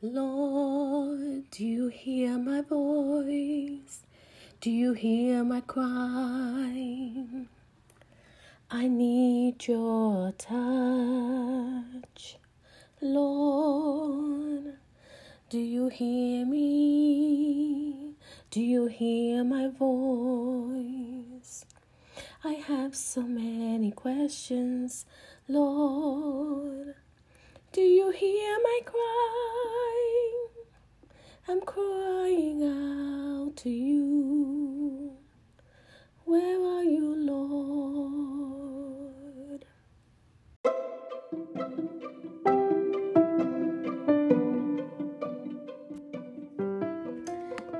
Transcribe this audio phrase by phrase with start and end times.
[0.00, 4.04] Lord, do you hear my voice?
[4.60, 7.46] Do you hear my cry?
[8.70, 12.36] I need your touch.
[13.00, 14.74] Lord,
[15.50, 18.14] do you hear me?
[18.52, 21.64] Do you hear my voice?
[22.44, 25.06] I have so many questions,
[25.48, 26.94] Lord.
[27.78, 30.48] Do you hear my cry?
[31.46, 35.12] I'm crying out to you.
[36.24, 38.74] Where are you, Lord?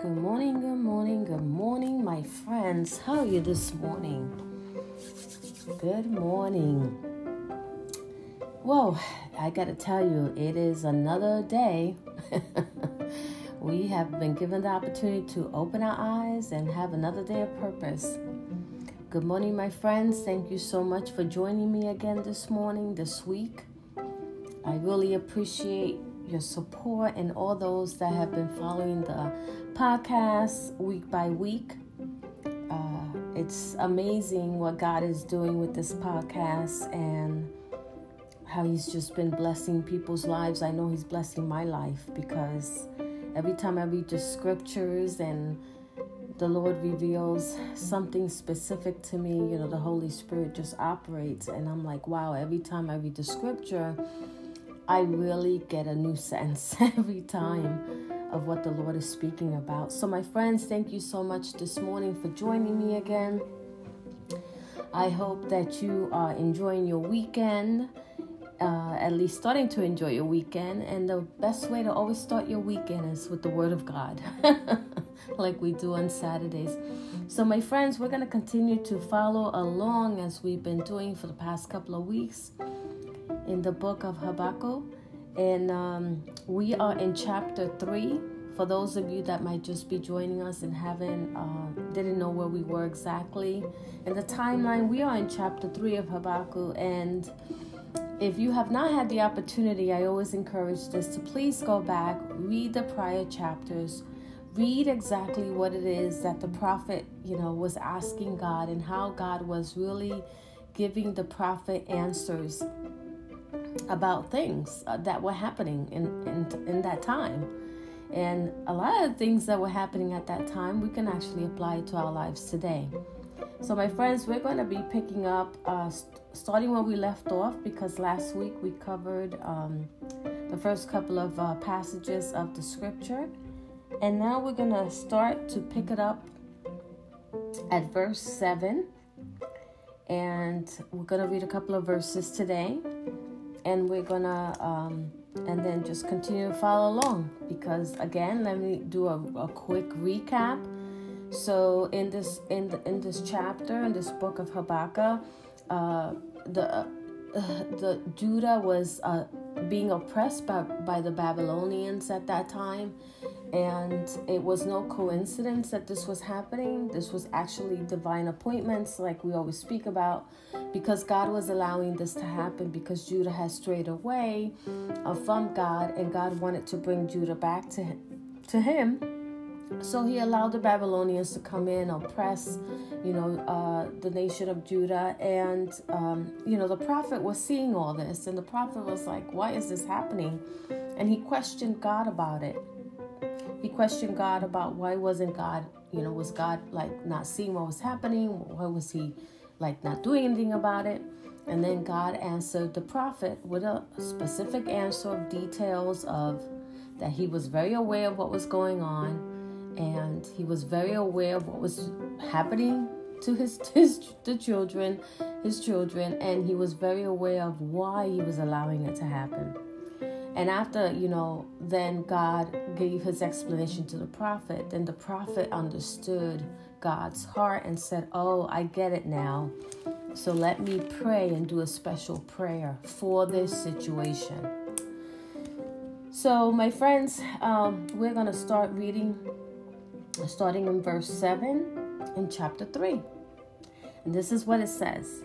[0.01, 2.99] Good morning, good morning, good morning, my friends.
[2.99, 4.31] How are you this morning?
[5.81, 6.97] Good morning.
[8.63, 8.97] Whoa,
[9.41, 11.95] I gotta tell you, it is another day.
[13.61, 17.61] we have been given the opportunity to open our eyes and have another day of
[17.61, 18.19] purpose.
[19.11, 20.23] Good morning, my friends.
[20.23, 23.63] Thank you so much for joining me again this morning, this week.
[24.65, 29.33] I really appreciate your support and all those that have been following the
[29.75, 31.75] podcast week by week.
[32.45, 37.49] Uh, it's amazing what God is doing with this podcast and
[38.49, 40.63] how He's just been blessing people's lives.
[40.63, 42.89] I know He's blessing my life because
[43.37, 45.59] every time I read the scriptures and
[46.39, 51.69] the Lord reveals something specific to me, you know, the Holy Spirit just operates, and
[51.69, 53.97] I'm like, wow, every time I read the scripture,
[54.87, 59.93] I really get a new sense every time of what the Lord is speaking about.
[59.93, 63.41] So, my friends, thank you so much this morning for joining me again.
[64.95, 67.89] I hope that you are enjoying your weekend,
[68.61, 70.83] uh, at least starting to enjoy your weekend.
[70.83, 74.21] And the best way to always start your weekend is with the Word of God,
[75.39, 76.77] like we do on Saturdays.
[77.29, 81.27] So, my friends, we're going to continue to follow along as we've been doing for
[81.27, 82.53] the past couple of weeks
[83.47, 84.85] in the book of Habakkuk.
[85.37, 88.21] And um, we are in chapter 3.
[88.57, 92.31] For those of you that might just be joining us and haven't, uh, didn't know
[92.31, 93.63] where we were exactly
[94.09, 96.75] in the timeline, we are in chapter 3 of Habakkuk.
[96.79, 97.31] And
[98.21, 102.19] if you have not had the opportunity, I always encourage this to please go back,
[102.31, 104.03] read the prior chapters,
[104.55, 109.11] read exactly what it is that the prophet, you know, was asking God and how
[109.11, 110.23] God was really
[110.75, 112.63] giving the prophet answers
[113.89, 117.49] about things uh, that were happening in, in in that time.
[118.13, 121.45] And a lot of the things that were happening at that time we can actually
[121.45, 122.89] apply to our lives today
[123.61, 127.31] so my friends we're going to be picking up uh, st- starting where we left
[127.33, 129.89] off because last week we covered um,
[130.51, 133.29] the first couple of uh, passages of the scripture.
[134.01, 136.27] And now we're going to start to pick it up
[137.71, 138.87] at verse 7
[140.09, 142.79] and we're going to read a couple of verses today.
[143.65, 145.11] And we're gonna um,
[145.47, 149.91] and then just continue to follow along because again let me do a, a quick
[149.91, 150.65] recap
[151.31, 155.21] so in this in the, in this chapter in this book of habakkuk
[155.71, 156.13] uh,
[156.47, 156.85] the uh,
[157.35, 159.25] the judah was uh,
[159.69, 162.95] being oppressed by, by the babylonians at that time.
[163.53, 166.89] And it was no coincidence that this was happening.
[166.89, 170.27] This was actually divine appointments like we always speak about
[170.73, 174.53] because god was allowing this to happen because judah has strayed away
[175.05, 178.01] uh, from god and god wanted to bring judah back to him,
[178.47, 179.18] to him
[179.81, 182.59] so he allowed the babylonians to come in oppress
[183.05, 187.75] you know uh, the nation of judah and um, you know the prophet was seeing
[187.75, 190.41] all this and the prophet was like why is this happening
[190.97, 192.57] and he questioned god about it
[193.63, 197.67] he questioned God about why wasn't God, you know, was God like not seeing what
[197.67, 198.29] was happening?
[198.29, 199.15] Why was he
[199.59, 201.03] like not doing anything about it?
[201.47, 206.43] And then God answered the prophet with a specific answer of details of
[206.99, 209.28] that he was very aware of what was going on
[209.79, 211.91] and he was very aware of what was
[212.31, 212.89] happening
[213.23, 215.01] to his, his the children,
[215.43, 219.55] his children, and he was very aware of why he was allowing it to happen.
[220.35, 225.49] And after, you know, then God gave his explanation to the prophet, then the prophet
[225.51, 226.45] understood
[226.81, 229.51] God's heart and said, Oh, I get it now.
[230.15, 234.49] So let me pray and do a special prayer for this situation.
[236.11, 239.17] So, my friends, um, we're going to start reading,
[240.27, 243.01] starting in verse 7 in chapter 3.
[244.05, 245.23] And this is what it says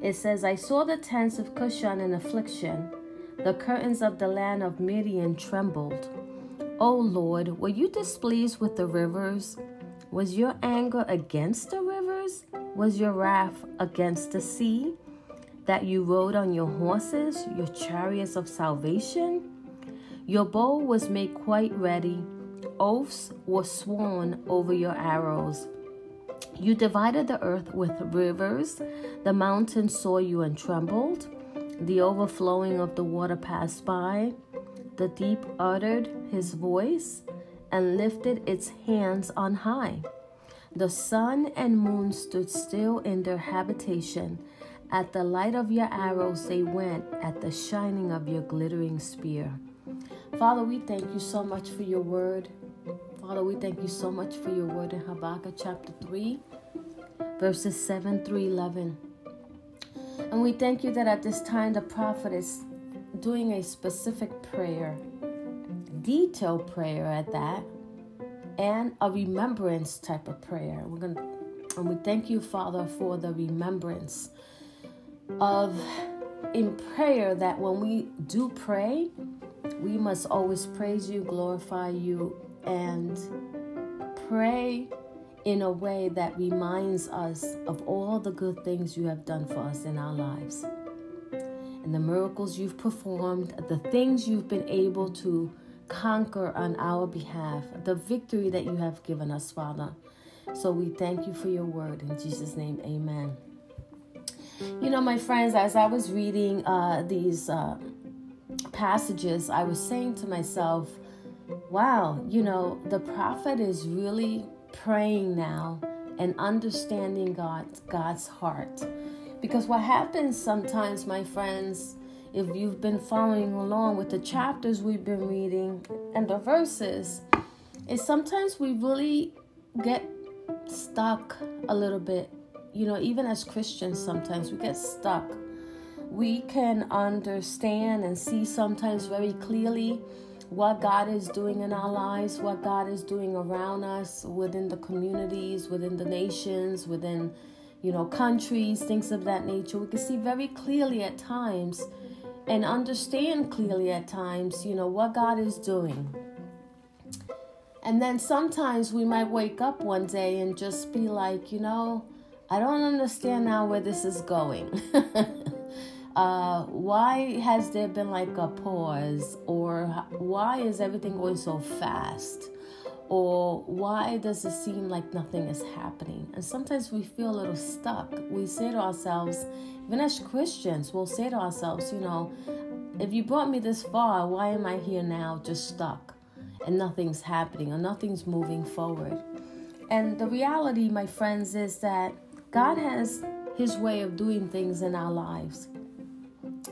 [0.00, 2.90] It says, I saw the tents of Cushan in affliction,
[3.38, 6.08] the curtains of the land of Midian trembled.
[6.80, 9.56] O Lord, were you displeased with the rivers?
[10.10, 12.46] Was your anger against the rivers?
[12.74, 14.94] Was your wrath against the sea?
[15.66, 19.50] That you rode on your horses, your chariots of salvation?
[20.26, 22.24] Your bow was made quite ready,
[22.78, 25.68] oaths were sworn over your arrows.
[26.58, 28.80] You divided the earth with rivers,
[29.24, 31.28] the mountains saw you and trembled.
[31.80, 34.34] The overflowing of the water passed by.
[34.96, 37.22] The deep uttered his voice
[37.72, 40.02] and lifted its hands on high.
[40.76, 44.38] The sun and moon stood still in their habitation.
[44.92, 49.58] At the light of your arrows they went, at the shining of your glittering spear.
[50.44, 52.50] Father, we thank you so much for your word.
[53.18, 56.38] Father, we thank you so much for your word in Habakkuk chapter 3,
[57.40, 58.94] verses 7 through 11.
[60.30, 62.60] And we thank you that at this time the prophet is
[63.20, 64.98] doing a specific prayer,
[66.02, 67.64] detailed prayer at that,
[68.58, 70.82] and a remembrance type of prayer.
[70.84, 71.16] We're going
[71.78, 74.28] and we thank you, Father, for the remembrance
[75.40, 75.74] of
[76.52, 79.08] in prayer that when we do pray,
[79.80, 83.18] we must always praise you, glorify you, and
[84.28, 84.88] pray
[85.44, 89.58] in a way that reminds us of all the good things you have done for
[89.58, 90.64] us in our lives
[91.84, 95.52] and the miracles you've performed, the things you've been able to
[95.88, 99.92] conquer on our behalf, the victory that you have given us, Father.
[100.54, 102.00] So we thank you for your word.
[102.00, 103.36] In Jesus' name, amen.
[104.80, 107.76] You know, my friends, as I was reading uh, these uh,
[108.72, 110.90] passages, I was saying to myself,
[111.70, 115.80] wow, you know, the prophet is really praying now
[116.18, 118.86] and understanding God's God's heart.
[119.40, 121.96] Because what happens sometimes, my friends,
[122.32, 125.84] if you've been following along with the chapters we've been reading
[126.14, 127.20] and the verses,
[127.88, 129.32] is sometimes we really
[129.82, 130.08] get
[130.66, 131.36] stuck
[131.68, 132.30] a little bit.
[132.72, 135.30] You know, even as Christians, sometimes we get stuck
[136.14, 140.00] we can understand and see sometimes very clearly
[140.48, 144.76] what God is doing in our lives, what God is doing around us, within the
[144.76, 147.32] communities, within the nations, within,
[147.82, 149.78] you know, countries, things of that nature.
[149.78, 151.82] We can see very clearly at times
[152.46, 156.14] and understand clearly at times, you know, what God is doing.
[157.82, 162.04] And then sometimes we might wake up one day and just be like, you know,
[162.48, 164.80] I don't understand now where this is going.
[166.16, 169.36] uh, why has there been like a pause?
[169.46, 172.50] Or why is everything going so fast?
[173.08, 176.28] Or why does it seem like nothing is happening?
[176.34, 178.12] And sometimes we feel a little stuck.
[178.30, 179.46] We say to ourselves
[179.86, 182.32] even as christians we'll say to ourselves you know
[182.98, 186.14] if you brought me this far why am i here now just stuck
[186.66, 189.22] and nothing's happening or nothing's moving forward?
[189.90, 192.12] And the reality my friends is that
[192.50, 193.22] god has
[193.56, 195.68] his way of doing things in our lives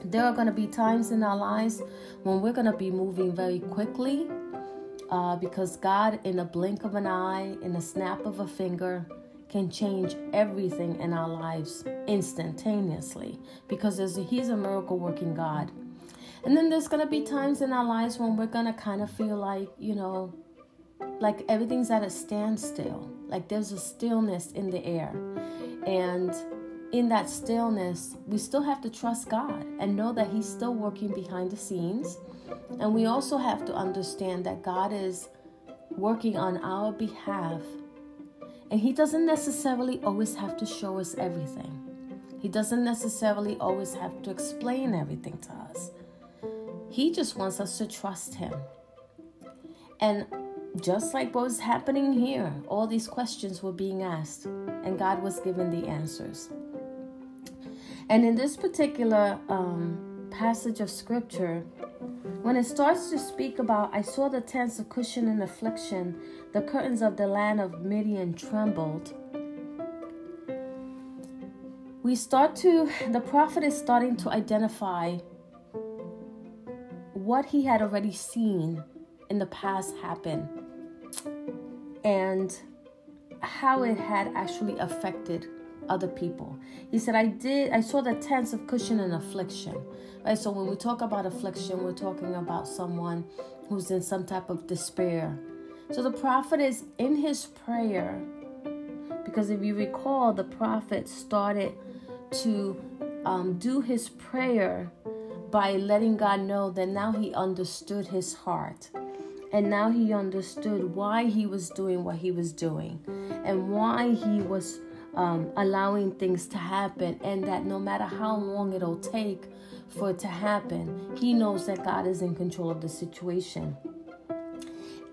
[0.04, 1.82] there are going to be times in our lives
[2.22, 4.26] when we're going to be moving very quickly
[5.11, 9.06] uh, because God, in a blink of an eye, in a snap of a finger,
[9.49, 13.99] can change everything in our lives instantaneously because
[14.30, 15.70] He's a miracle working God.
[16.44, 19.02] And then there's going to be times in our lives when we're going to kind
[19.02, 20.34] of feel like, you know,
[21.20, 25.12] like everything's at a standstill, like there's a stillness in the air.
[25.87, 26.34] And
[26.92, 31.12] in that stillness, we still have to trust God and know that He's still working
[31.12, 32.18] behind the scenes.
[32.78, 35.28] And we also have to understand that God is
[35.90, 37.62] working on our behalf.
[38.70, 41.80] And He doesn't necessarily always have to show us everything,
[42.40, 45.90] He doesn't necessarily always have to explain everything to us.
[46.90, 48.52] He just wants us to trust Him.
[50.00, 50.26] And
[50.82, 55.40] just like what was happening here, all these questions were being asked, and God was
[55.40, 56.50] given the answers.
[58.09, 61.64] And in this particular um, passage of scripture,
[62.42, 66.21] when it starts to speak about, I saw the tents of Cushan in affliction,
[66.52, 69.14] the curtains of the land of Midian trembled.
[72.02, 75.18] We start to, the prophet is starting to identify
[77.14, 78.82] what he had already seen
[79.30, 80.49] in the past happen
[82.02, 82.59] and
[83.40, 85.47] how it had actually affected
[85.89, 86.59] other people.
[86.91, 89.77] He said, I did, I saw the tents of Cushan and affliction.
[90.25, 90.39] Right?
[90.39, 93.25] So when we talk about affliction, we're talking about someone
[93.69, 95.39] who's in some type of despair.
[95.91, 98.23] So the prophet is in his prayer,
[99.25, 101.75] because if you recall, the prophet started
[102.43, 102.81] to
[103.25, 104.91] um, do his prayer
[105.51, 108.91] by letting God know that now he understood his heart.
[109.53, 112.99] And now he understood why he was doing what he was doing
[113.45, 114.79] and why he was
[115.14, 119.45] um, allowing things to happen, and that no matter how long it'll take
[119.88, 123.76] for it to happen, he knows that God is in control of the situation.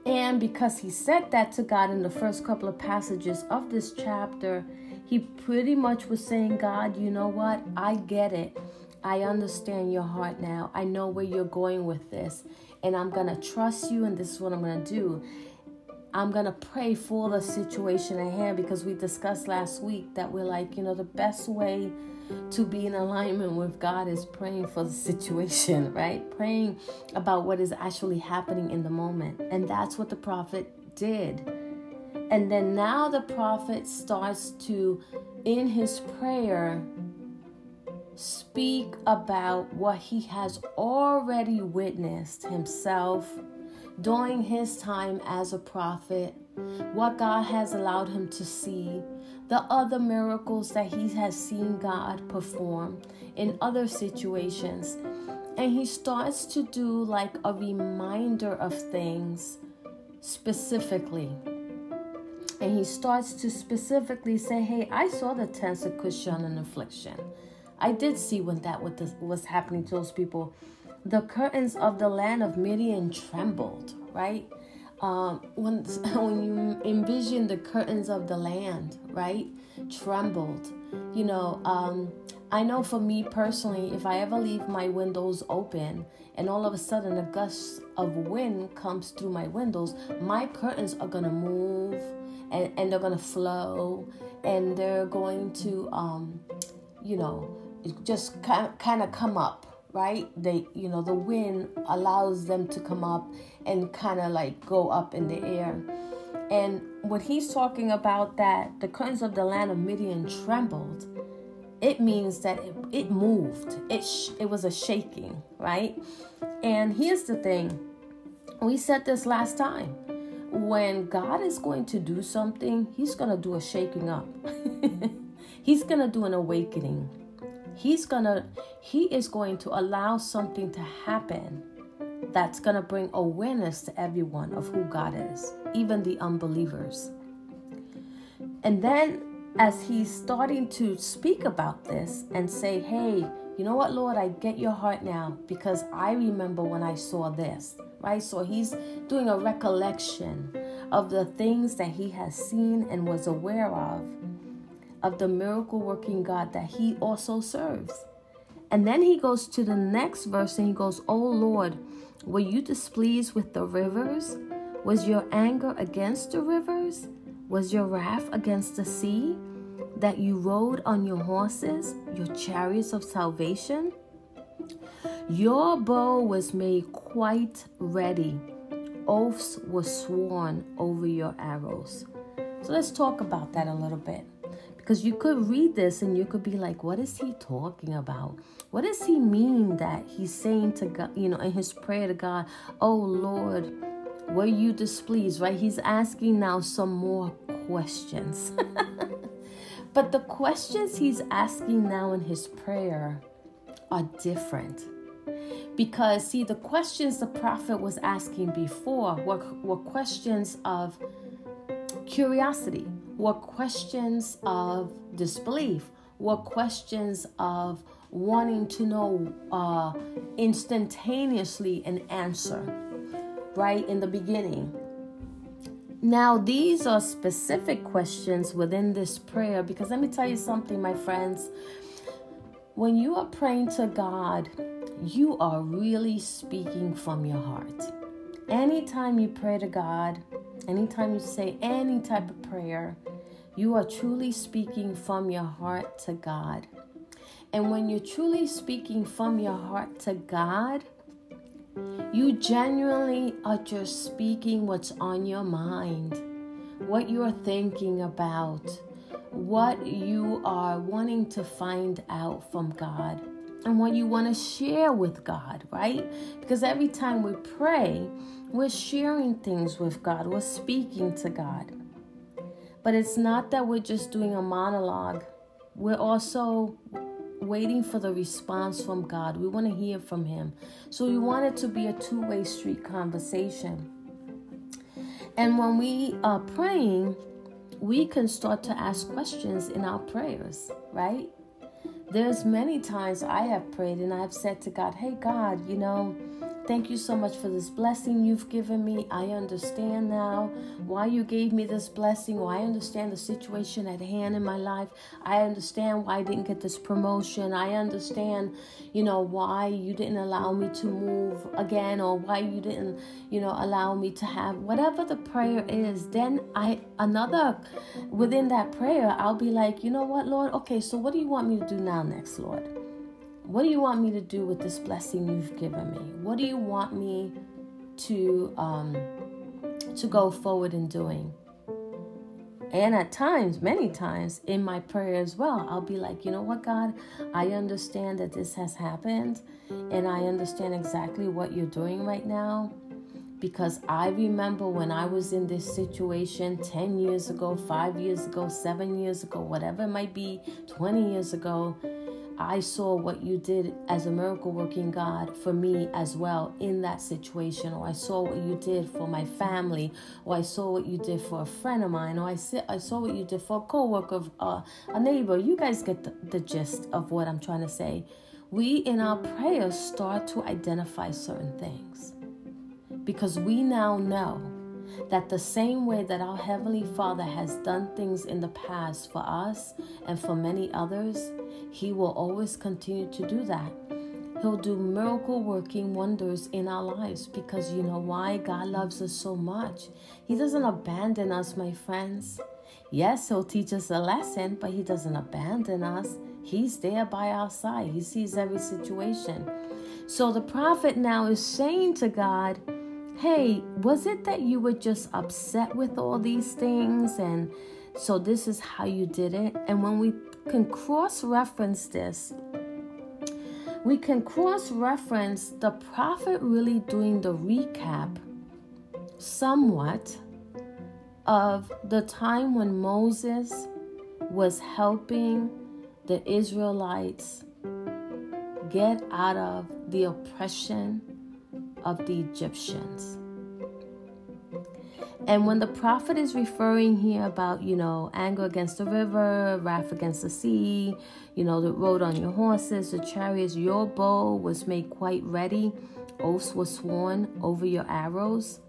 [0.06, 3.91] And because he said that to God in the first couple of passages of this
[3.91, 4.65] chapter,
[5.06, 7.62] he pretty much was saying, God, you know what?
[7.75, 8.58] I get it.
[9.03, 10.72] I understand your heart now.
[10.74, 12.44] I know where you're going with this.
[12.84, 15.24] And I'm going to trust you, and this is what I'm going to do.
[16.13, 20.32] I'm going to pray for the situation at hand because we discussed last week that
[20.32, 21.92] we're like, you know, the best way
[22.51, 26.30] to be in alignment with God is praying for the situation, right?
[26.36, 26.80] Praying
[27.13, 29.39] about what is actually happening in the moment.
[29.51, 31.48] And that's what the prophet did.
[32.32, 35.01] And then now the prophet starts to,
[35.46, 36.84] in his prayer,
[38.16, 43.28] speak about what he has already witnessed himself
[44.01, 46.34] during his time as a prophet,
[46.94, 49.01] what God has allowed him to see,
[49.48, 53.01] the other miracles that he has seen God perform
[53.36, 54.98] in other situations.
[55.58, 59.58] And he starts to do like a reminder of things
[60.22, 61.32] specifically.
[62.62, 67.18] And he starts to specifically say, Hey, I saw the tents of Cushan and affliction.
[67.79, 68.82] I did see when that
[69.22, 70.53] was happening to those people
[71.06, 74.48] the curtains of the land of Midian trembled, right?
[75.01, 79.48] Um, when when you envision the curtains of the land, right,
[79.89, 80.72] trembled.
[81.13, 82.12] You know, um,
[82.51, 86.74] I know for me personally, if I ever leave my windows open and all of
[86.74, 92.01] a sudden a gust of wind comes through my windows, my curtains are gonna move
[92.51, 94.08] and, and they're gonna flow
[94.44, 96.39] and they're going to, um,
[97.03, 97.56] you know,
[98.03, 100.27] just kind of come up right?
[100.41, 103.27] They you know the wind allows them to come up
[103.65, 105.81] and kind of like go up in the air.
[106.51, 111.05] And when he's talking about that the curtains of the land of midian trembled
[111.81, 113.79] it means that it, it moved.
[113.89, 115.98] It sh- it was a shaking right?
[116.63, 117.79] And here's the thing.
[118.62, 119.96] We said this last time.
[120.51, 124.27] When god is going to do something he's going to do a shaking up.
[125.62, 127.10] He's going to do an awakening
[127.76, 128.46] he's gonna
[128.82, 131.64] he is going to allow something to happen
[132.32, 137.12] that's gonna bring awareness to everyone of who god is even the unbelievers.
[138.64, 139.22] And then
[139.58, 143.26] as he's starting to speak about this and say hey
[143.58, 144.16] you know what lord?
[144.16, 148.22] I get your heart now because i remember when i saw this right?
[148.22, 148.76] So he's
[149.08, 150.52] doing a recollection
[150.92, 154.02] of the things that he has seen and was aware of
[155.03, 158.06] of the miracle working God that he also serves.
[158.72, 161.77] And then he goes to the next verse and he goes, Oh Lord,
[162.24, 164.38] were you displeased with the rivers?
[164.84, 167.08] Was your anger against the rivers?
[167.48, 169.36] Was your wrath against the sea?
[169.98, 173.91] That you rode on your horses, your chariots of salvation?
[175.29, 178.39] Your bow was made quite ready.
[179.08, 182.06] Oaths were sworn over your arrows.
[182.62, 184.25] So let's talk about that a little bit.
[184.89, 188.39] Because you could read this and you could be like, what is he talking about?
[188.72, 192.15] What does he mean that he's saying to God, you know, in his prayer to
[192.15, 192.48] God,
[192.81, 193.72] oh Lord,
[194.29, 195.55] were you displeased, right?
[195.55, 197.29] He's asking now some more
[197.67, 198.51] questions.
[199.93, 203.22] but the questions he's asking now in his prayer
[203.91, 204.81] are different.
[205.75, 210.98] Because, see, the questions the prophet was asking before were, were questions of
[212.08, 212.88] curiosity
[213.20, 219.92] were questions of disbelief, were questions of wanting to know uh,
[220.38, 222.62] instantaneously an answer,
[223.58, 224.74] right in the beginning.
[226.02, 230.94] Now, these are specific questions within this prayer because let me tell you something, my
[230.94, 231.50] friends.
[232.76, 234.50] When you are praying to God,
[235.04, 237.84] you are really speaking from your heart.
[238.48, 240.24] Anytime you pray to God,
[240.68, 242.98] anytime you say any type of prayer,
[243.56, 246.68] you are truly speaking from your heart to God.
[247.51, 250.84] And when you're truly speaking from your heart to God,
[252.12, 256.20] You genuinely are just speaking what's on your mind,
[256.88, 258.68] what you're thinking about,
[259.30, 263.22] what you are wanting to find out from God,
[263.66, 266.06] and what you want to share with God, right?
[266.39, 268.08] Because every time we pray,
[268.51, 271.72] we're sharing things with God, we're speaking to God.
[272.84, 275.25] But it's not that we're just doing a monologue,
[275.75, 276.78] we're also
[277.42, 279.38] waiting for the response from God.
[279.38, 280.54] We want to hear from Him.
[280.89, 283.92] So we want it to be a two way street conversation.
[285.38, 287.16] And when we are praying,
[287.80, 291.30] we can start to ask questions in our prayers, right?
[292.12, 296.16] There's many times I have prayed and I've said to God, Hey, God, you know,
[296.70, 299.08] Thank you so much for this blessing you've given me.
[299.10, 300.52] I understand now
[300.86, 302.38] why you gave me this blessing.
[302.38, 304.90] Why I understand the situation at hand in my life.
[305.24, 307.54] I understand why I didn't get this promotion.
[307.54, 308.56] I understand,
[308.94, 313.00] you know, why you didn't allow me to move again or why you didn't,
[313.32, 316.06] you know, allow me to have whatever the prayer is.
[316.10, 317.58] Then I, another,
[318.12, 320.54] within that prayer, I'll be like, you know what, Lord?
[320.54, 322.88] Okay, so what do you want me to do now next, Lord?
[323.50, 325.98] What do you want me to do with this blessing you've given me?
[326.22, 327.32] What do you want me
[327.98, 328.96] to um,
[329.96, 331.34] to go forward in doing?
[332.72, 336.44] And at times, many times in my prayer as well, I'll be like, you know
[336.44, 336.94] what, God,
[337.34, 339.41] I understand that this has happened
[339.72, 342.72] and I understand exactly what you're doing right now
[343.39, 348.50] because I remember when I was in this situation 10 years ago, 5 years ago,
[348.50, 351.75] 7 years ago, whatever it might be, 20 years ago,
[352.39, 356.81] I saw what you did as a miracle working God for me as well in
[356.84, 359.91] that situation, or I saw what you did for my family,
[360.24, 362.38] or I saw what you did for a friend of mine, or I,
[362.69, 365.38] I saw what you did for a coworker, uh, a neighbor.
[365.38, 368.05] You guys get the, the gist of what I'm trying to say.
[368.51, 372.13] We in our prayers start to identify certain things
[373.03, 374.59] because we now know
[375.10, 379.24] that the same way that our Heavenly Father has done things in the past for
[379.25, 379.74] us
[380.07, 381.31] and for many others,
[381.72, 383.72] He will always continue to do that.
[384.42, 388.38] He'll do miracle working wonders in our lives because you know why?
[388.38, 389.90] God loves us so much.
[390.27, 392.40] He doesn't abandon us, my friends.
[392.92, 396.16] Yes, He'll teach us a lesson, but He doesn't abandon us.
[396.42, 399.50] He's there by our side, He sees every situation.
[400.07, 402.59] So the prophet now is saying to God,
[403.20, 407.20] hey, was it that you were just upset with all these things?
[407.20, 407.51] And
[407.98, 409.53] so this is how you did it?
[409.68, 410.14] And when we
[410.50, 412.34] can cross reference this,
[413.84, 418.18] we can cross reference the prophet really doing the recap
[419.18, 420.18] somewhat
[421.25, 423.68] of the time when Moses
[424.32, 425.50] was helping
[426.05, 427.44] the Israelites
[428.70, 431.08] get out of the oppression
[431.83, 433.18] of the Egyptians.
[435.27, 439.92] And when the prophet is referring here about, you know, anger against the river, wrath
[439.92, 440.96] against the sea,
[441.35, 445.72] you know, the road on your horses, the chariots, your bow was made quite ready,
[446.20, 448.59] oaths were sworn over your arrows.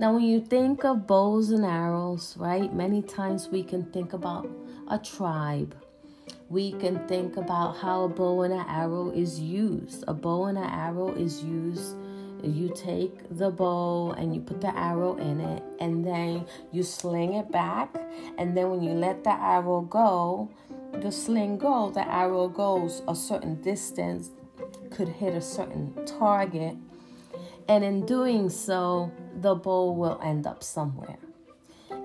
[0.00, 4.50] Now, when you think of bows and arrows, right, many times we can think about
[4.88, 5.74] a tribe
[6.48, 10.04] we can think about how a bow and an arrow is used.
[10.06, 11.96] A bow and an arrow is used.
[12.42, 17.32] You take the bow and you put the arrow in it, and then you sling
[17.32, 17.96] it back.
[18.38, 20.50] And then when you let the arrow go,
[20.92, 24.30] the sling go, the arrow goes a certain distance,
[24.90, 26.76] could hit a certain target.
[27.68, 31.18] And in doing so, the bow will end up somewhere.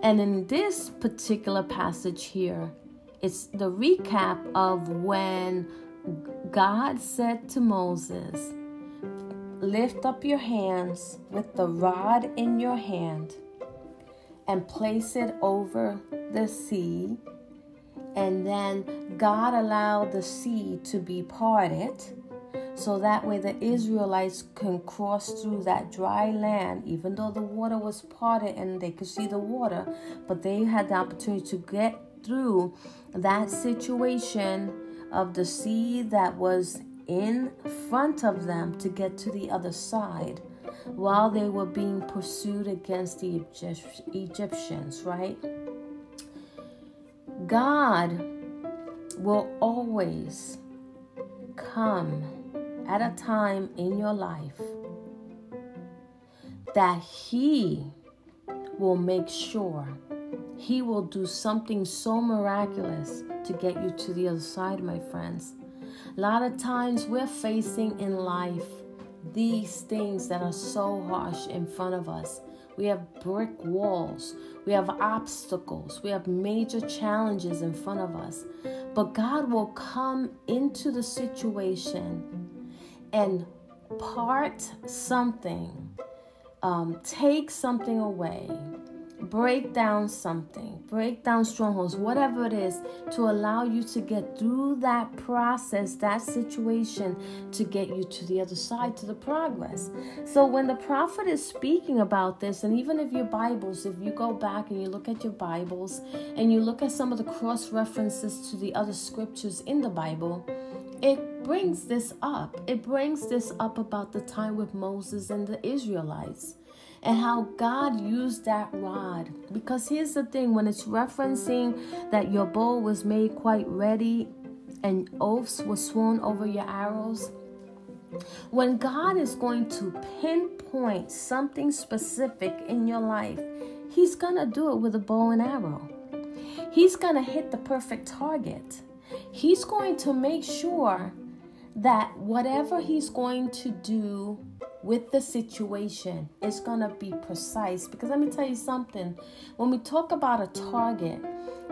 [0.01, 2.71] And in this particular passage here,
[3.21, 5.67] it's the recap of when
[6.51, 8.53] God said to Moses,
[9.59, 13.35] Lift up your hands with the rod in your hand
[14.47, 15.99] and place it over
[16.33, 17.17] the sea.
[18.15, 22.03] And then God allowed the sea to be parted
[22.73, 27.77] so that way the Israelites can cross through that dry land, even though the water
[27.77, 29.85] was parted and they could see the water,
[30.27, 32.73] but they had the opportunity to get through
[33.13, 34.73] that situation
[35.11, 37.51] of the sea that was in
[37.89, 40.41] front of them to get to the other side
[40.85, 43.43] while they were being pursued against the
[44.13, 45.37] Egyptians, right?
[47.47, 48.23] God
[49.17, 50.57] will always
[51.55, 52.23] come
[52.87, 54.61] at a time in your life
[56.73, 57.83] that He
[58.77, 59.87] will make sure
[60.61, 65.55] he will do something so miraculous to get you to the other side, my friends.
[66.15, 68.67] A lot of times we're facing in life
[69.33, 72.41] these things that are so harsh in front of us.
[72.77, 74.35] We have brick walls.
[74.67, 76.01] We have obstacles.
[76.03, 78.45] We have major challenges in front of us.
[78.93, 82.61] But God will come into the situation
[83.13, 83.47] and
[83.97, 85.97] part something,
[86.61, 88.47] um, take something away,
[89.21, 92.81] break down something, break down strongholds, whatever it is,
[93.11, 97.15] to allow you to get through that process, that situation,
[97.51, 99.89] to get you to the other side, to the progress.
[100.25, 104.11] So when the prophet is speaking about this, and even if your Bibles, if you
[104.11, 106.01] go back and you look at your Bibles
[106.35, 109.89] and you look at some of the cross references to the other scriptures in the
[109.89, 110.45] Bible,
[111.01, 112.61] it brings this up.
[112.67, 116.55] It brings this up about the time with Moses and the Israelites
[117.03, 119.31] and how God used that rod.
[119.51, 124.27] Because here's the thing when it's referencing that your bow was made quite ready
[124.83, 127.31] and oaths were sworn over your arrows.
[128.49, 133.39] When God is going to pinpoint something specific in your life,
[133.89, 135.89] He's going to do it with a bow and arrow.
[136.71, 138.81] He's going to hit the perfect target.
[139.31, 141.13] He's going to make sure
[141.75, 144.45] that whatever He's going to do
[144.83, 147.87] with the situation is going to be precise.
[147.87, 149.17] Because let me tell you something
[149.57, 151.19] when we talk about a target,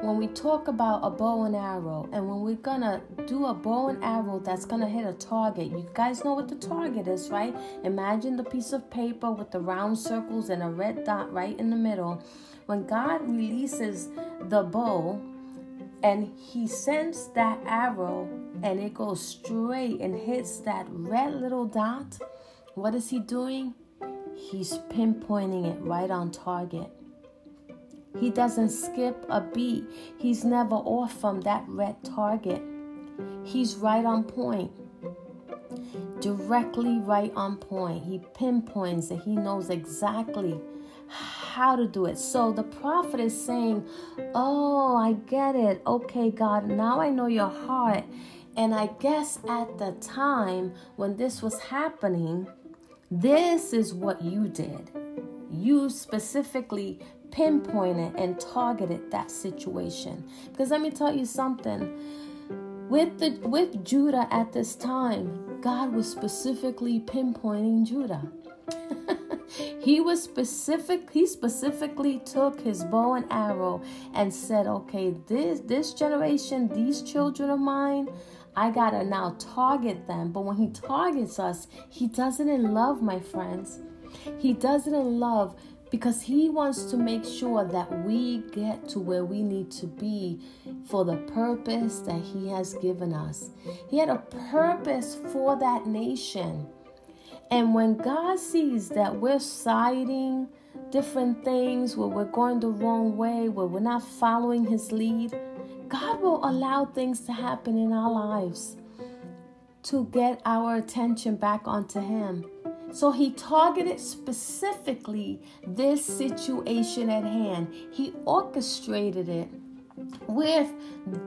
[0.01, 3.53] when we talk about a bow and arrow, and when we're going to do a
[3.53, 7.07] bow and arrow that's going to hit a target, you guys know what the target
[7.07, 7.55] is, right?
[7.83, 11.69] Imagine the piece of paper with the round circles and a red dot right in
[11.69, 12.23] the middle.
[12.67, 14.09] When God releases
[14.41, 15.19] the bow,
[16.03, 18.29] and he sends that arrow
[18.63, 22.19] and it goes straight and hits that red little dot
[22.79, 23.73] what is he doing?
[24.37, 26.89] He's pinpointing it right on target.
[28.17, 29.83] He doesn't skip a beat.
[30.17, 32.61] He's never off from that red target.
[33.43, 34.71] He's right on point.
[36.21, 38.05] Directly right on point.
[38.05, 39.19] He pinpoints it.
[39.25, 40.61] He knows exactly
[41.09, 42.17] how to do it.
[42.17, 43.85] So the prophet is saying,
[44.35, 45.81] Oh, I get it.
[45.85, 48.03] Okay, God, now I know your heart.
[48.55, 52.47] And I guess at the time when this was happening,
[53.09, 54.91] this is what you did.
[55.49, 56.99] You specifically
[57.31, 60.29] pinpointed and targeted that situation.
[60.51, 61.97] Because let me tell you something.
[62.89, 68.31] With the with Judah at this time, God was specifically pinpointing Judah.
[69.81, 73.81] He was specific he specifically took his bow and arrow
[74.13, 78.07] and said okay this this generation these children of mine
[78.59, 80.33] I gotta now target them.
[80.33, 83.79] But when He targets us, He does it in love, my friends.
[84.37, 85.55] He does it in love
[85.91, 90.41] because He wants to make sure that we get to where we need to be
[90.85, 93.51] for the purpose that He has given us.
[93.89, 96.67] He had a purpose for that nation.
[97.51, 100.47] And when God sees that we're siding
[100.91, 105.35] different things, where we're going the wrong way, where we're not following His lead,
[105.87, 108.77] God will allow things to happen in our lives
[109.83, 112.45] to get our attention back onto Him.
[112.91, 117.73] So he targeted specifically this situation at hand.
[117.91, 119.49] He orchestrated it
[120.27, 120.71] with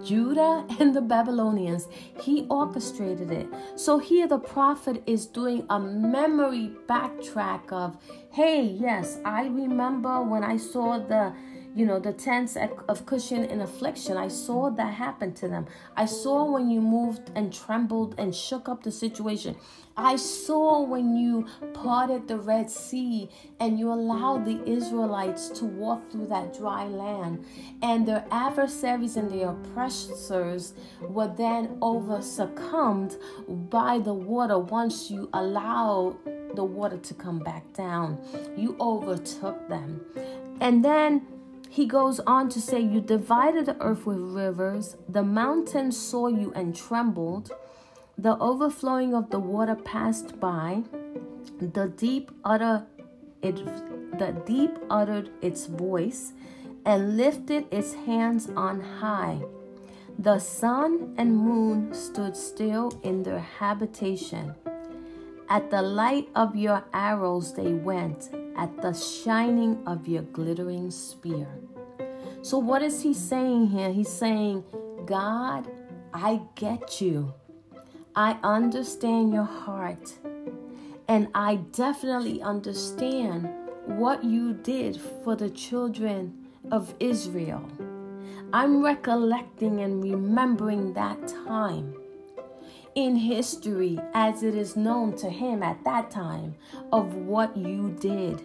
[0.05, 1.89] Judah and the Babylonians.
[2.21, 3.49] He orchestrated it.
[3.77, 7.97] So here the prophet is doing a memory backtrack of,
[8.31, 11.35] hey, yes, I remember when I saw the
[11.75, 14.17] you know, the tents of Cushan in affliction.
[14.17, 15.67] I saw that happen to them.
[15.97, 19.57] I saw when you moved and trembled and shook up the situation.
[19.97, 23.29] I saw when you parted the Red Sea
[23.61, 27.45] and you allowed the Israelites to walk through that dry land.
[27.83, 33.17] And their adversaries and their oppressors were then over succumbed
[33.49, 36.17] by the water once you allowed
[36.55, 38.19] the water to come back down.
[38.57, 40.01] You overtook them.
[40.61, 41.27] And then
[41.73, 46.53] he goes on to say, You divided the earth with rivers, the mountains saw you
[46.55, 47.51] and trembled,
[48.19, 50.83] the overflowing of the water passed by,
[51.61, 52.87] the deep uttered
[53.43, 53.57] it
[54.19, 56.33] the deep uttered its voice
[56.85, 59.41] and lifted its hands on high.
[60.19, 64.55] The sun and moon stood still in their habitation.
[65.49, 71.49] At the light of your arrows they went, at the shining of your glittering spear.
[72.43, 73.93] So, what is he saying here?
[73.93, 74.65] He's saying,
[75.07, 75.71] God,
[76.13, 77.33] I get you.
[78.15, 80.15] I understand your heart.
[81.09, 83.49] And I definitely understand
[83.87, 87.67] what you did for the children of Israel.
[88.53, 91.95] I'm recollecting and remembering that time.
[92.95, 96.55] in history as it is known to him at that time
[96.93, 98.45] of what you did.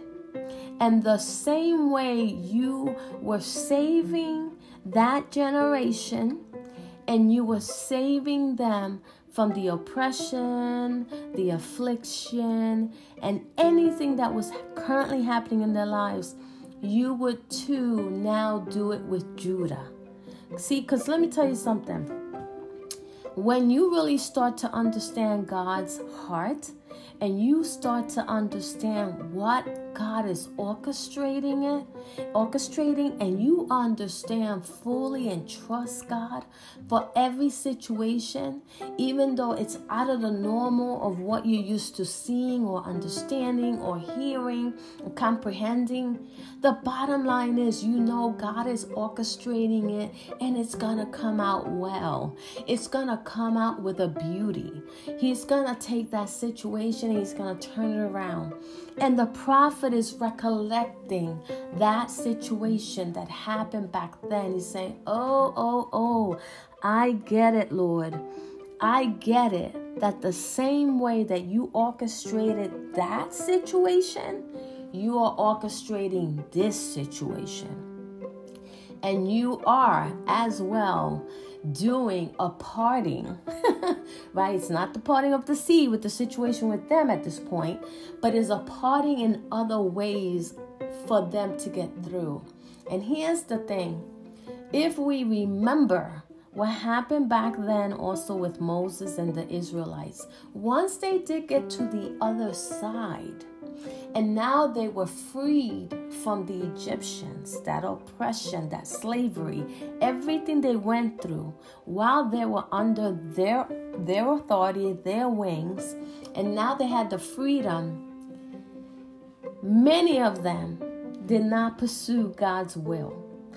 [0.80, 4.52] And the same way you were saving
[4.86, 6.40] that generation
[7.06, 9.02] and you were saving them
[9.38, 16.34] from the oppression, the affliction, and anything that was currently happening in their lives,
[16.82, 19.90] you would too now do it with Judah.
[20.56, 22.04] See, because let me tell you something.
[23.36, 26.72] When you really start to understand God's heart,
[27.20, 31.86] and you start to understand what God is orchestrating it,
[32.32, 36.44] orchestrating, and you understand fully and trust God
[36.88, 38.62] for every situation,
[38.96, 43.78] even though it's out of the normal of what you're used to seeing or understanding
[43.80, 46.28] or hearing or comprehending.
[46.60, 51.68] The bottom line is you know God is orchestrating it and it's gonna come out
[51.68, 52.36] well.
[52.66, 54.82] It's gonna come out with a beauty.
[55.18, 58.54] He's gonna take that situation and he's gonna turn it around.
[58.98, 61.40] And the prophet is recollecting
[61.74, 64.54] that situation that happened back then.
[64.54, 66.38] He's saying, Oh, oh, oh,
[66.82, 68.18] I get it, Lord.
[68.80, 74.44] I get it that the same way that you orchestrated that situation,
[74.92, 77.84] you are orchestrating this situation.
[79.02, 81.26] And you are as well
[81.72, 83.38] doing a parting,
[84.32, 84.54] right?
[84.54, 87.82] It's not the parting of the sea with the situation with them at this point,
[88.20, 90.54] but is a parting in other ways
[91.06, 92.44] for them to get through.
[92.90, 94.02] And here's the thing
[94.72, 101.18] if we remember what happened back then also with Moses and the Israelites, once they
[101.18, 103.44] did get to the other side,
[104.14, 109.64] and now they were freed from the Egyptians, that oppression, that slavery,
[110.00, 113.66] everything they went through while they were under their
[113.98, 115.96] their authority, their wings,
[116.34, 118.04] and now they had the freedom.
[119.62, 120.78] Many of them
[121.26, 123.16] did not pursue God's will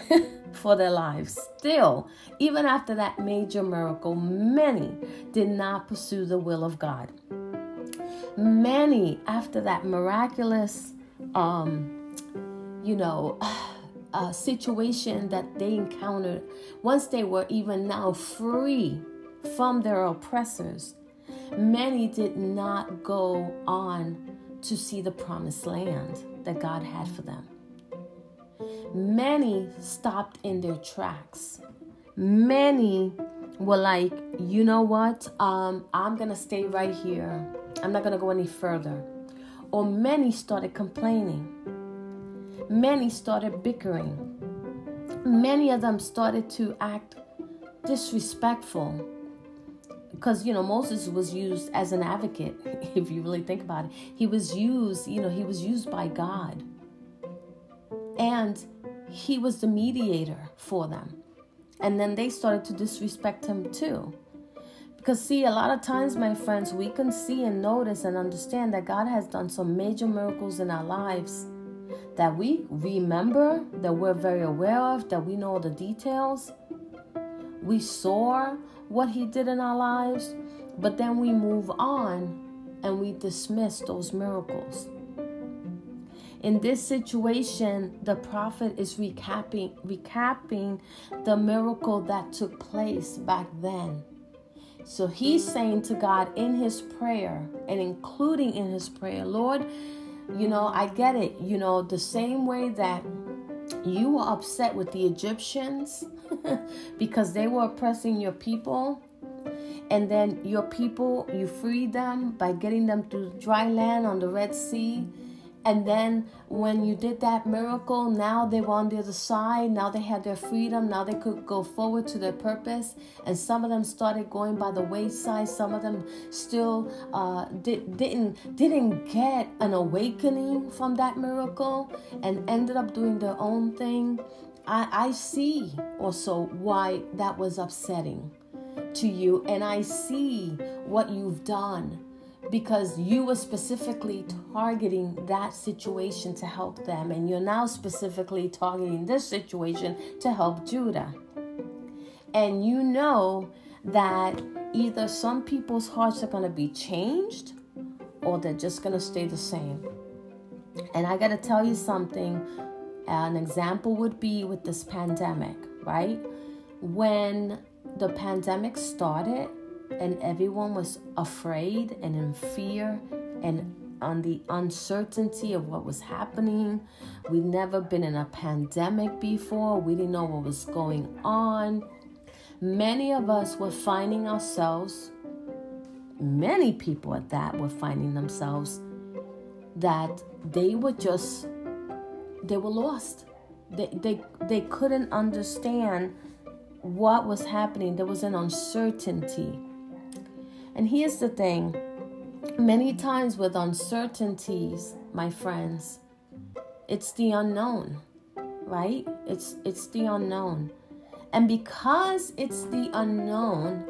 [0.52, 1.40] for their lives.
[1.58, 2.08] Still,
[2.40, 4.96] even after that major miracle, many
[5.32, 7.12] did not pursue the will of God
[8.38, 10.94] many after that miraculous
[11.36, 12.16] um
[12.84, 13.38] you know
[14.14, 16.42] uh, situation that they encountered
[16.84, 19.00] once they were even now free
[19.56, 20.96] from their oppressors
[21.58, 27.48] many did not go on to see the promised land that god had for them.
[28.94, 31.62] Many stopped in their tracks.
[32.16, 33.14] Many
[33.60, 35.30] were like you know what?
[35.40, 37.46] Um, i'm gonna stay right here
[37.84, 39.04] I'm not going to go any further.
[39.72, 41.48] Or many started complaining.
[42.70, 44.28] Many started bickering.
[45.26, 47.16] Many of them started to act
[47.86, 49.08] disrespectful.
[50.12, 52.56] Because, you know, Moses was used as an advocate,
[52.96, 53.92] if you really think about it.
[54.16, 56.64] He was used, you know, he was used by God.
[58.20, 58.64] And
[59.10, 61.24] he was the mediator for them.
[61.80, 64.14] And then they started to disrespect him too.
[65.02, 68.72] Because, see, a lot of times, my friends, we can see and notice and understand
[68.76, 71.48] that God has done some major miracles in our lives
[72.18, 76.52] that we remember, that we're very aware of, that we know the details.
[77.64, 78.58] We saw
[78.90, 80.36] what He did in our lives,
[80.78, 84.88] but then we move on and we dismiss those miracles.
[86.44, 90.80] In this situation, the prophet is recapping recapping
[91.26, 94.04] the miracle that took place back then.
[94.84, 99.66] So he's saying to God in his prayer and including in his prayer, Lord,
[100.38, 101.40] you know, I get it.
[101.40, 103.04] You know, the same way that
[103.86, 106.04] you were upset with the Egyptians
[106.98, 109.02] because they were oppressing your people.
[109.90, 114.30] And then your people, you freed them by getting them to dry land on the
[114.30, 115.06] Red Sea
[115.64, 119.70] and then when you did that miracle, now they were on the other side.
[119.70, 120.90] Now they had their freedom.
[120.90, 122.96] Now they could go forward to their purpose.
[123.26, 125.48] And some of them started going by the wayside.
[125.48, 131.92] Some of them still uh, did, didn't didn't get an awakening from that miracle
[132.24, 134.20] and ended up doing their own thing.
[134.66, 138.32] I, I see also why that was upsetting
[138.94, 140.50] to you, and I see
[140.86, 142.00] what you've done
[142.52, 149.06] because you were specifically targeting that situation to help them, and you're now specifically targeting
[149.06, 151.14] this situation to help Judah.
[152.34, 153.50] And you know
[153.86, 154.42] that
[154.74, 157.54] either some people's hearts are going to be changed
[158.22, 159.84] or they're just going to stay the same.
[160.94, 162.46] And I got to tell you something.
[163.08, 166.20] An example would be with this pandemic, right?
[166.82, 167.60] When
[167.98, 169.50] the pandemic started,
[170.00, 173.00] and everyone was afraid and in fear
[173.44, 176.82] and on the uncertainty of what was happening.
[177.30, 181.84] We'd never been in a pandemic before, we didn't know what was going on.
[182.60, 185.12] Many of us were finding ourselves,
[186.20, 188.80] many people at that were finding themselves
[189.76, 191.48] that they were just,
[192.44, 193.26] they were lost.
[193.72, 196.14] They, they, they couldn't understand
[196.82, 197.96] what was happening.
[197.96, 199.58] There was an uncertainty.
[200.82, 201.76] And here's the thing
[202.58, 206.00] many times with uncertainties, my friends,
[206.88, 207.98] it's the unknown,
[208.66, 209.08] right?
[209.28, 210.72] It's it's the unknown.
[211.34, 213.86] And because it's the unknown,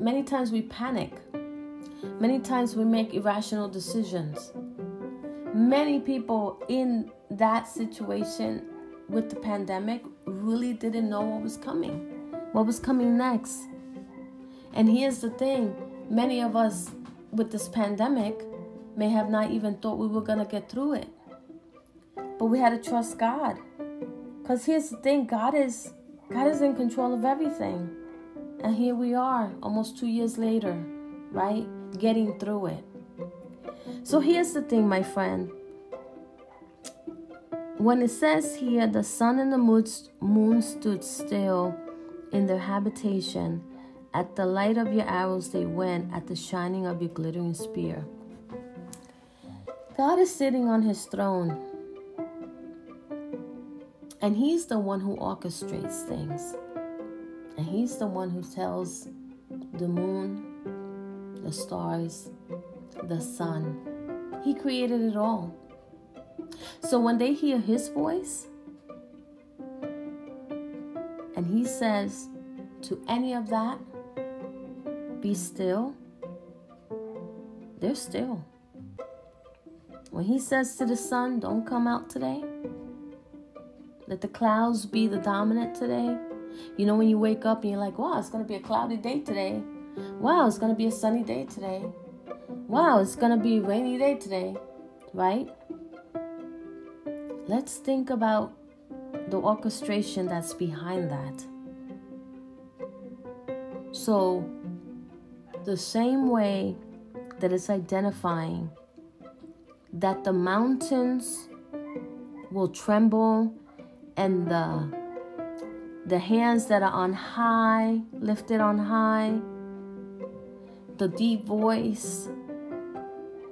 [0.00, 1.12] many times we panic.
[2.18, 4.52] Many times we make irrational decisions.
[5.54, 8.64] Many people in that situation
[9.08, 12.00] with the pandemic really didn't know what was coming,
[12.50, 13.69] what was coming next.
[14.72, 15.74] And here's the thing
[16.08, 16.90] many of us
[17.32, 18.44] with this pandemic
[18.96, 21.08] may have not even thought we were going to get through it.
[22.38, 23.58] But we had to trust God.
[24.46, 25.92] Cuz here's the thing, God is
[26.30, 27.90] God is in control of everything.
[28.62, 30.74] And here we are almost 2 years later,
[31.32, 31.66] right?
[31.98, 32.84] Getting through it.
[34.04, 35.50] So here's the thing, my friend.
[37.78, 41.74] When it says here, the sun and the moon stood still
[42.30, 43.62] in their habitation,
[44.12, 48.04] at the light of your arrows they went, at the shining of your glittering spear.
[49.96, 51.60] God is sitting on his throne,
[54.20, 56.54] and he's the one who orchestrates things.
[57.56, 59.08] And he's the one who tells
[59.74, 62.30] the moon, the stars,
[63.02, 64.40] the sun.
[64.42, 65.54] He created it all.
[66.80, 68.46] So when they hear his voice,
[71.36, 72.28] and he says
[72.82, 73.78] to any of that,
[75.20, 75.94] be still,
[77.78, 78.44] they're still.
[80.10, 82.42] When he says to the sun, don't come out today,
[84.06, 86.18] let the clouds be the dominant today.
[86.76, 88.60] You know, when you wake up and you're like, wow, it's going to be a
[88.60, 89.62] cloudy day today.
[90.18, 91.84] Wow, it's going to be a sunny day today.
[92.66, 94.56] Wow, it's going to be a rainy day today,
[95.12, 95.48] right?
[97.46, 98.52] Let's think about
[99.28, 101.44] the orchestration that's behind that.
[103.92, 104.48] So,
[105.64, 106.76] the same way
[107.38, 108.70] that it's identifying
[109.92, 111.48] that the mountains
[112.50, 113.52] will tremble
[114.16, 114.98] and the
[116.06, 119.38] the hands that are on high lifted on high
[120.98, 122.28] the deep voice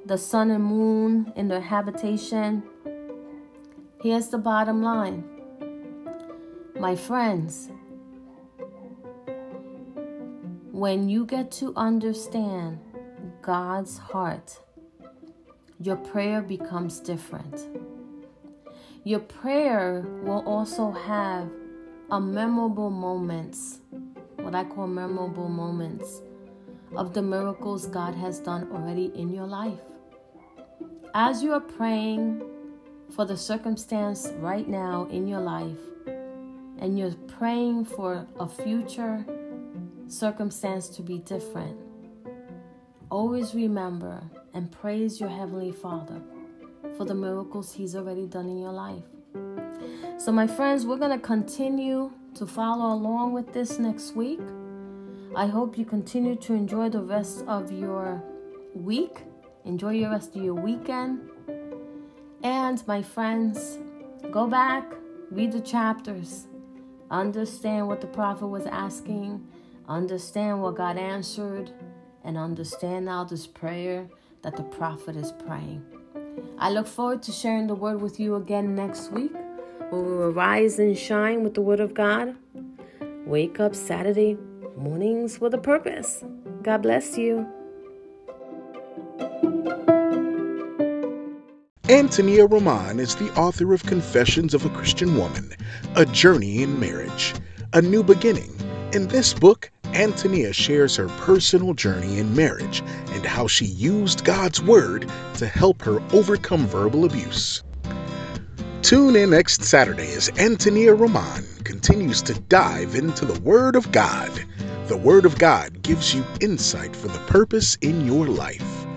[0.06, 2.62] the sun and moon in their habitation
[4.00, 5.24] Here's the bottom line.
[6.78, 7.68] My friends,
[10.78, 12.78] when you get to understand
[13.42, 14.60] God's heart,
[15.80, 17.66] your prayer becomes different.
[19.02, 21.50] Your prayer will also have
[22.12, 23.80] a memorable moments,
[24.36, 26.22] what I call memorable moments
[26.94, 29.80] of the miracles God has done already in your life.
[31.12, 32.40] As you are praying
[33.10, 35.80] for the circumstance right now in your life
[36.78, 39.26] and you're praying for a future
[40.08, 41.76] circumstance to be different,
[43.10, 44.22] always remember
[44.54, 46.20] and praise your Heavenly Father
[46.96, 49.04] for the miracles He's already done in your life.
[50.18, 54.40] So, my friends, we're going to continue to follow along with this next week.
[55.36, 58.22] I hope you continue to enjoy the rest of your
[58.74, 59.18] week.
[59.64, 61.30] Enjoy the rest of your weekend.
[62.42, 63.78] And my friends,
[64.30, 64.92] go back,
[65.30, 66.46] read the chapters,
[67.10, 69.46] understand what the prophet was asking,
[69.88, 71.72] understand what God answered,
[72.22, 74.06] and understand now this prayer
[74.42, 75.82] that the prophet is praying.
[76.58, 79.32] I look forward to sharing the word with you again next week
[79.90, 82.36] when we will rise and shine with the word of God.
[83.26, 84.36] Wake up Saturday
[84.76, 86.22] mornings with a purpose.
[86.62, 87.46] God bless you.
[91.88, 95.50] Antonia Roman is the author of Confessions of a Christian Woman,
[95.96, 97.34] A Journey in Marriage,
[97.72, 98.54] A New Beginning.
[98.92, 102.82] In this book, Antonia shares her personal journey in marriage
[103.12, 107.62] and how she used God's Word to help her overcome verbal abuse.
[108.82, 114.30] Tune in next Saturday as Antonia Roman continues to dive into the Word of God.
[114.86, 118.87] The Word of God gives you insight for the purpose in your life.